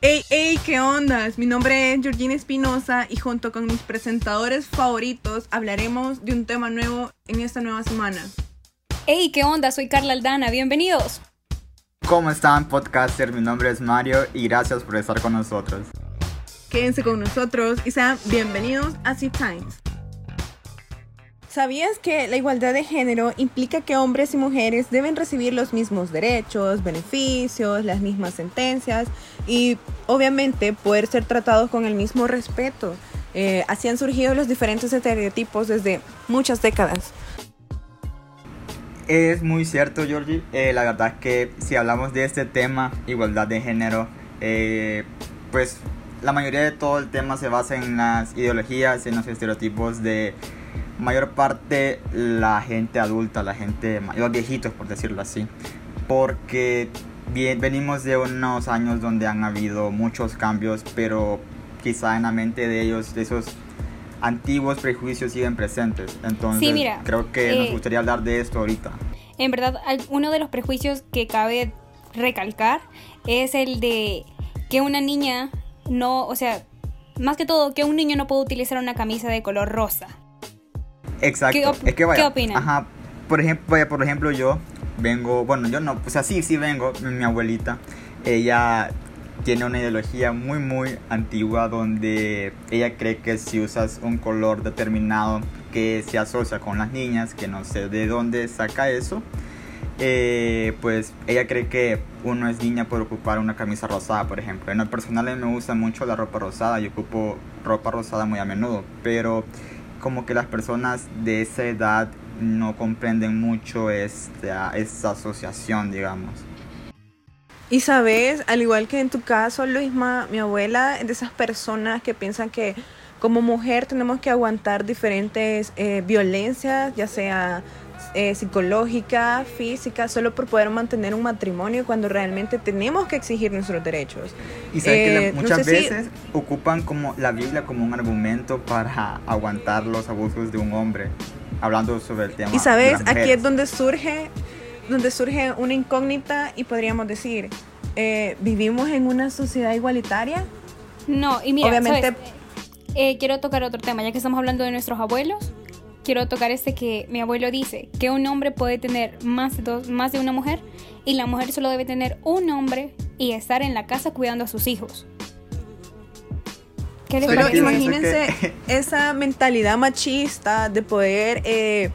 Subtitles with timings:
[0.00, 1.38] Hey, hey, ¿qué ondas?
[1.38, 6.70] Mi nombre es Georgina Espinosa y junto con mis presentadores favoritos hablaremos de un tema
[6.70, 8.24] nuevo en esta nueva semana.
[9.08, 9.72] Hey, ¿qué onda?
[9.72, 11.20] Soy Carla Aldana, bienvenidos.
[12.06, 13.32] ¿Cómo están, podcaster?
[13.32, 15.88] Mi nombre es Mario y gracias por estar con nosotros.
[16.70, 19.80] Quédense con nosotros y sean bienvenidos a Zip Times.
[21.58, 26.12] ¿Sabías que la igualdad de género implica que hombres y mujeres deben recibir los mismos
[26.12, 29.08] derechos, beneficios, las mismas sentencias
[29.44, 29.76] y
[30.06, 32.94] obviamente poder ser tratados con el mismo respeto?
[33.34, 37.12] Eh, así han surgido los diferentes estereotipos desde muchas décadas.
[39.08, 40.44] Es muy cierto, Georgie.
[40.52, 44.06] Eh, la verdad es que si hablamos de este tema, igualdad de género,
[44.40, 45.02] eh,
[45.50, 45.78] pues
[46.22, 50.34] la mayoría de todo el tema se basa en las ideologías, en los estereotipos de
[50.98, 55.46] mayor parte la gente adulta, la gente, los viejitos por decirlo así,
[56.06, 56.88] porque
[57.32, 61.40] bien, venimos de unos años donde han habido muchos cambios, pero
[61.82, 63.46] quizá en la mente de ellos esos
[64.20, 66.18] antiguos prejuicios siguen presentes.
[66.24, 68.92] Entonces, creo que nos eh, gustaría hablar de esto ahorita.
[69.38, 71.72] En verdad, uno de los prejuicios que cabe
[72.14, 72.80] recalcar
[73.26, 74.24] es el de
[74.68, 75.50] que una niña
[75.88, 76.62] no, o sea,
[77.20, 80.08] más que todo, que un niño no puede utilizar una camisa de color rosa.
[81.20, 81.74] Exacto.
[81.82, 82.56] ¿Qué, es ¿qué opinan?
[82.56, 82.86] Ajá.
[83.28, 84.58] Por ejemplo, vaya, por ejemplo, yo
[84.98, 87.78] vengo, bueno, yo no, o sea, sí, sí vengo, mi abuelita,
[88.24, 88.90] ella
[89.44, 95.40] tiene una ideología muy, muy antigua donde ella cree que si usas un color determinado
[95.72, 99.22] que se asocia con las niñas, que no sé de dónde saca eso,
[100.00, 104.72] eh, pues ella cree que uno es niña por ocupar una camisa rosada, por ejemplo.
[104.72, 108.44] En lo personal me gusta mucho la ropa rosada, yo ocupo ropa rosada muy a
[108.44, 109.44] menudo, pero
[110.00, 112.08] como que las personas de esa edad
[112.40, 116.32] no comprenden mucho esta, esta asociación, digamos.
[117.70, 122.02] Y sabes, al igual que en tu caso, Luisma, mi abuela es de esas personas
[122.02, 122.74] que piensan que
[123.18, 127.62] como mujer tenemos que aguantar diferentes eh, violencias, ya sea
[128.14, 133.84] eh, psicológica, física, solo por poder mantener un matrimonio cuando realmente tenemos que exigir nuestros
[133.84, 134.30] derechos.
[134.72, 139.84] Y sabes que eh, muchas veces ocupan como la Biblia como un argumento para aguantar
[139.86, 141.08] los abusos de un hombre,
[141.60, 142.50] hablando sobre el tema.
[142.54, 144.30] Y sabes, aquí es donde surge,
[144.88, 147.50] donde surge una incógnita y podríamos decir,
[147.94, 150.44] eh, ¿vivimos en una sociedad igualitaria?
[151.06, 152.14] No, y mira, obviamente...
[152.94, 155.52] quiero tocar otro tema, ya que estamos hablando de nuestros abuelos
[156.08, 159.90] quiero tocar este que mi abuelo dice, que un hombre puede tener más de, dos,
[159.90, 160.58] más de una mujer
[161.04, 164.46] y la mujer solo debe tener un hombre y estar en la casa cuidando a
[164.46, 165.06] sus hijos.
[167.10, 171.90] ¿Qué Pero imagínense esa mentalidad machista de poder eh,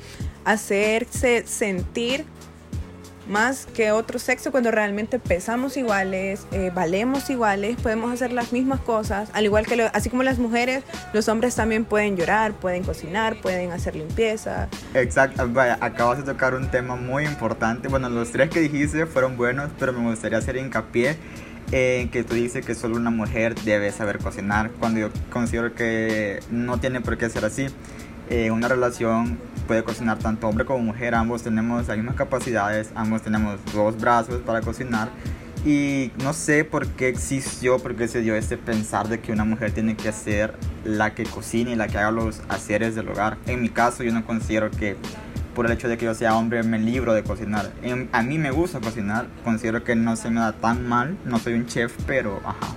[0.46, 2.24] hacerse sentir
[3.33, 8.79] más que otro sexo cuando realmente pesamos iguales, eh, valemos iguales, podemos hacer las mismas
[8.79, 10.83] cosas, al igual que así como las mujeres,
[11.13, 14.69] los hombres también pueden llorar, pueden cocinar, pueden hacer limpieza.
[14.94, 17.88] Exacto, vaya, acabas de tocar un tema muy importante.
[17.88, 21.17] Bueno, los tres que dijiste fueron buenos, pero me gustaría hacer hincapié
[21.71, 26.39] en que tú dices que solo una mujer debe saber cocinar, cuando yo considero que
[26.51, 27.65] no tiene por qué ser así.
[28.29, 29.38] Eh, una relación
[29.68, 34.41] puede cocinar tanto hombre como mujer, ambos tenemos las mismas capacidades, ambos tenemos dos brazos
[34.41, 35.09] para cocinar
[35.66, 39.46] y no sé por qué existió, por qué se dio este pensar de que una
[39.46, 43.38] mujer tiene que ser la que cocine y la que haga los haceres del hogar.
[43.46, 44.97] En mi caso yo no considero que
[45.56, 47.72] por el hecho de que yo sea hombre me libro de cocinar.
[48.12, 51.53] a mí me gusta cocinar, considero que no se me da tan mal, no soy
[51.53, 52.75] un chef, pero ajá.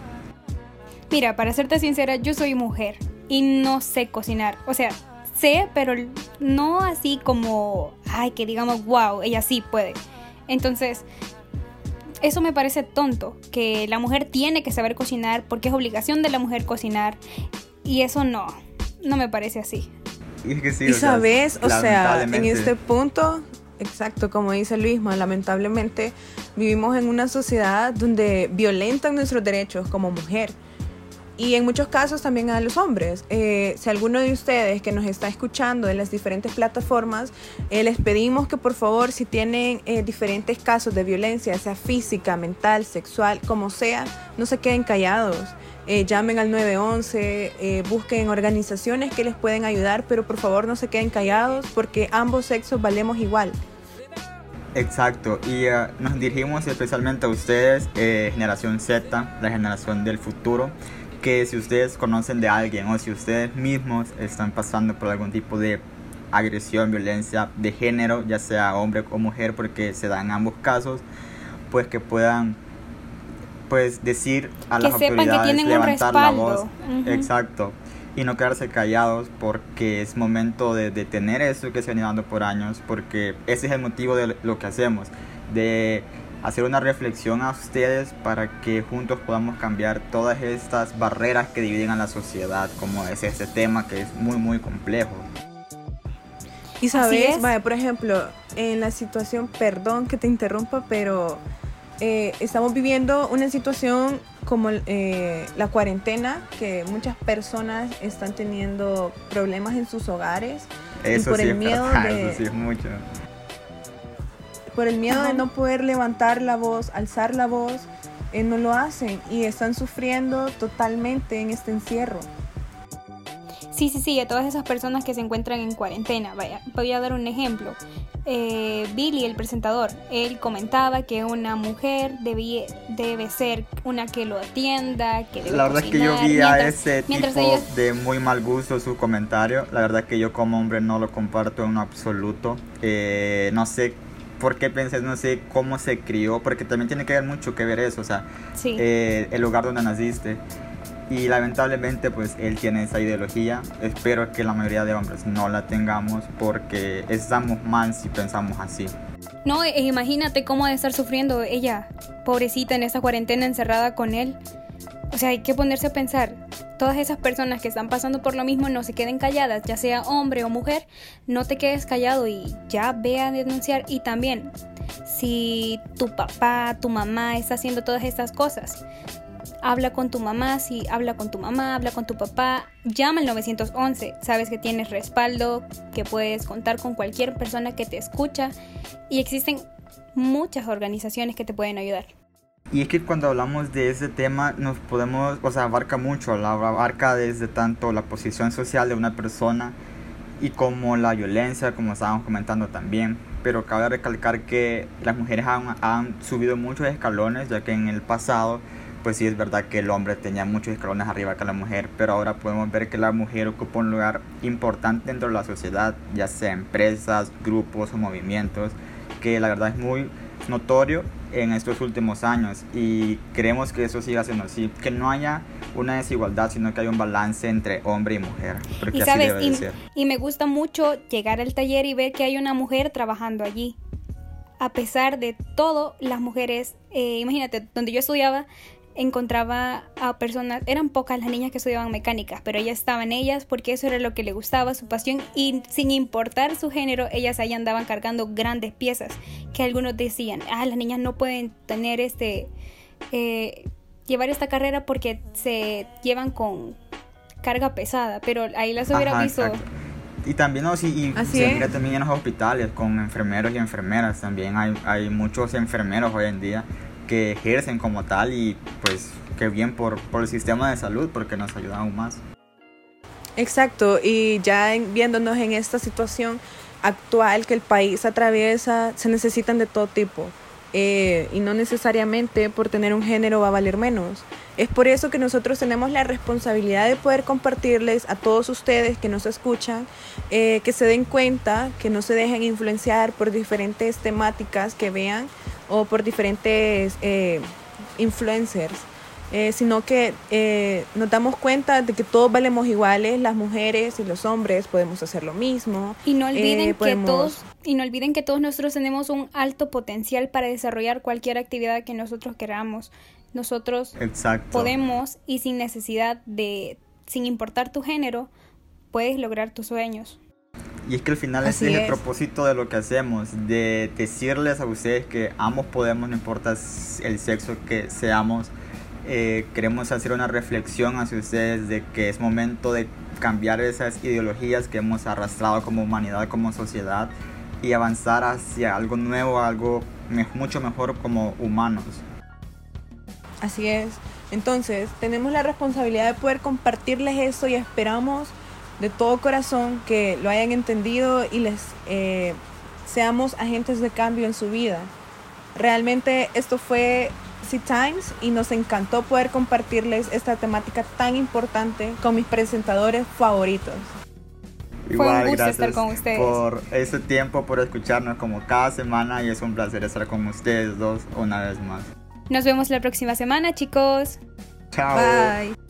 [1.10, 2.96] Mira, para serte sincera, yo soy mujer
[3.28, 4.58] y no sé cocinar.
[4.66, 4.90] O sea,
[5.38, 5.94] sé, pero
[6.40, 9.94] no así como, ay, que digamos, wow, ella sí puede.
[10.48, 11.04] Entonces,
[12.22, 16.30] eso me parece tonto, que la mujer tiene que saber cocinar porque es obligación de
[16.30, 17.16] la mujer cocinar.
[17.84, 18.46] Y eso no,
[19.02, 19.90] no me parece así.
[20.44, 23.42] Y, sabes, o sea, en este punto,
[23.80, 26.12] exacto, como dice Luisma, lamentablemente
[26.54, 30.50] vivimos en una sociedad donde violentan nuestros derechos como mujer
[31.38, 33.24] y en muchos casos también a los hombres.
[33.30, 37.32] Eh, si alguno de ustedes que nos está escuchando en las diferentes plataformas,
[37.70, 42.36] eh, les pedimos que por favor, si tienen eh, diferentes casos de violencia, sea física,
[42.36, 44.04] mental, sexual, como sea,
[44.38, 45.36] no se queden callados.
[46.06, 51.10] llamen al 911, busquen organizaciones que les pueden ayudar, pero por favor no se queden
[51.10, 53.52] callados porque ambos sexos valemos igual.
[54.74, 55.66] Exacto, y
[56.00, 60.72] nos dirigimos especialmente a ustedes, generación Z, la generación del futuro
[61.26, 65.58] que si ustedes conocen de alguien o si ustedes mismos están pasando por algún tipo
[65.58, 65.80] de
[66.30, 71.00] agresión, violencia de género, ya sea hombre o mujer, porque se dan ambos casos,
[71.72, 72.54] pues que puedan
[73.68, 76.64] pues decir a las autoridades, levantar la voz.
[77.06, 77.72] Exacto.
[78.14, 82.44] Y no quedarse callados porque es momento de detener eso que se ha dando por
[82.44, 85.08] años, porque ese es el motivo de lo que hacemos,
[85.52, 86.04] de
[86.46, 91.90] hacer una reflexión a ustedes para que juntos podamos cambiar todas estas barreras que dividen
[91.90, 95.10] a la sociedad, como es este tema que es muy, muy complejo.
[96.80, 101.36] Y sabes, por ejemplo, en la situación, perdón que te interrumpa, pero
[101.98, 109.74] eh, estamos viviendo una situación como eh, la cuarentena, que muchas personas están teniendo problemas
[109.74, 110.62] en sus hogares.
[111.04, 112.88] y por el miedo de, eso sí es mucho.
[114.76, 117.80] Por el miedo de no poder levantar la voz, alzar la voz,
[118.32, 122.20] eh, no lo hacen y están sufriendo totalmente en este encierro.
[123.70, 126.34] Sí, sí, sí, a todas esas personas que se encuentran en cuarentena.
[126.34, 127.74] Vaya, voy a dar un ejemplo.
[128.24, 134.38] Eh, Billy, el presentador, él comentaba que una mujer debía, debe ser una que lo
[134.38, 137.26] atienda, que debe La verdad es que yo vi a ese tipo
[137.76, 139.66] de muy mal gusto su comentario.
[139.72, 142.56] La verdad es que yo como hombre no lo comparto en absoluto.
[142.82, 143.94] Eh, no sé
[144.40, 147.64] por qué pensé, no sé cómo se crió, porque también tiene que ver mucho que
[147.64, 148.24] ver eso, o sea,
[148.64, 150.36] eh, el lugar donde naciste
[151.10, 153.62] y lamentablemente pues él tiene esa ideología.
[153.80, 158.86] Espero que la mayoría de hombres no la tengamos porque estamos mal si pensamos así.
[159.44, 161.88] No, e imagínate cómo ha de estar sufriendo ella,
[162.24, 164.36] pobrecita, en esa cuarentena encerrada con él.
[165.16, 166.34] O sea, hay que ponerse a pensar,
[166.78, 170.02] todas esas personas que están pasando por lo mismo no se queden calladas, ya sea
[170.02, 170.86] hombre o mujer,
[171.26, 173.86] no te quedes callado y ya ve a denunciar.
[173.88, 174.52] Y también,
[175.06, 178.84] si tu papá, tu mamá está haciendo todas estas cosas,
[179.62, 183.26] habla con tu mamá, si habla con tu mamá, habla con tu papá, llama al
[183.26, 185.64] 911, sabes que tienes respaldo,
[185.94, 188.50] que puedes contar con cualquier persona que te escucha
[189.08, 189.60] y existen
[190.14, 192.04] muchas organizaciones que te pueden ayudar.
[192.72, 196.52] Y es que cuando hablamos de ese tema nos podemos, o sea, abarca mucho, la
[196.52, 199.72] abarca desde tanto la posición social de una persona
[200.40, 203.18] y como la violencia, como estábamos comentando también.
[203.44, 208.02] Pero cabe recalcar que las mujeres han, han subido muchos escalones, ya que en el
[208.02, 208.60] pasado
[209.04, 212.14] pues sí es verdad que el hombre tenía muchos escalones arriba que la mujer, pero
[212.14, 216.26] ahora podemos ver que la mujer ocupa un lugar importante dentro de la sociedad, ya
[216.26, 218.72] sea empresas, grupos o movimientos,
[219.20, 220.10] que la verdad es muy
[220.48, 225.42] notorio en estos últimos años y creemos que eso siga siendo así, que no haya
[225.74, 228.56] una desigualdad, sino que haya un balance entre hombre y mujer.
[228.80, 229.72] Porque y, así sabes, debe ser.
[229.94, 233.76] y me gusta mucho llegar al taller y ver que hay una mujer trabajando allí.
[234.58, 238.46] A pesar de todo, las mujeres, eh, imagínate, donde yo estudiaba,
[238.96, 243.72] encontraba a personas, eran pocas las niñas que estudiaban mecánicas, pero ellas estaban ellas porque
[243.72, 247.52] eso era lo que le gustaba, su pasión, y sin importar su género, ellas ahí
[247.52, 249.12] andaban cargando grandes piezas,
[249.52, 252.48] que algunos decían, ah, las niñas no pueden tener este,
[253.12, 253.68] eh,
[254.06, 256.74] llevar esta carrera porque se llevan con
[257.42, 259.52] carga pesada, pero ahí las hubiera visto.
[260.24, 264.56] Y también, no, sí, y mira también en los hospitales con enfermeros y enfermeras, también
[264.56, 266.64] hay, hay muchos enfermeros hoy en día
[267.06, 271.36] que ejercen como tal y pues qué bien por, por el sistema de salud porque
[271.36, 272.18] nos ayuda aún más.
[273.36, 276.40] Exacto, y ya viéndonos en esta situación
[276.82, 280.28] actual que el país atraviesa, se necesitan de todo tipo.
[280.72, 284.24] Eh, y no necesariamente por tener un género va a valer menos.
[284.56, 289.08] Es por eso que nosotros tenemos la responsabilidad de poder compartirles a todos ustedes que
[289.08, 289.86] nos escuchan,
[290.30, 295.28] eh, que se den cuenta, que no se dejen influenciar por diferentes temáticas que vean
[295.68, 297.40] o por diferentes eh,
[297.98, 298.78] influencers.
[299.32, 304.04] Eh, sino que eh, nos damos cuenta de que todos valemos iguales, las mujeres y
[304.04, 305.96] los hombres podemos hacer lo mismo.
[306.04, 310.28] Y no olviden que todos y no olviden que todos nosotros tenemos un alto potencial
[310.28, 312.92] para desarrollar cualquier actividad que nosotros queramos.
[313.34, 313.96] Nosotros
[314.52, 318.28] podemos y sin necesidad de sin importar tu género
[318.92, 320.20] puedes lograr tus sueños.
[320.88, 324.60] Y es que al final ese es el propósito de lo que hacemos, de decirles
[324.60, 326.54] a ustedes que ambos podemos, no importa
[327.02, 328.50] el sexo que seamos.
[329.08, 332.86] Eh, queremos hacer una reflexión hacia ustedes de que es momento de
[333.18, 337.08] cambiar esas ideologías que hemos arrastrado como humanidad, como sociedad
[337.62, 339.82] y avanzar hacia algo nuevo, algo
[340.34, 341.84] mucho mejor como humanos.
[343.40, 343.88] Así es.
[344.30, 348.28] Entonces, tenemos la responsabilidad de poder compartirles eso y esperamos
[348.80, 352.34] de todo corazón que lo hayan entendido y les eh,
[352.86, 354.78] seamos agentes de cambio en su vida.
[355.56, 357.10] Realmente esto fue
[357.48, 363.74] Sea Times y nos encantó poder compartirles esta temática tan importante con mis presentadores favoritos.
[364.88, 366.18] Igual, fue un gusto estar con ustedes.
[366.18, 370.78] Por ese tiempo, por escucharnos como cada semana y es un placer estar con ustedes
[370.78, 371.82] dos una vez más.
[372.30, 374.18] Nos vemos la próxima semana, chicos.
[374.70, 374.96] Chao.
[374.96, 375.65] Bye.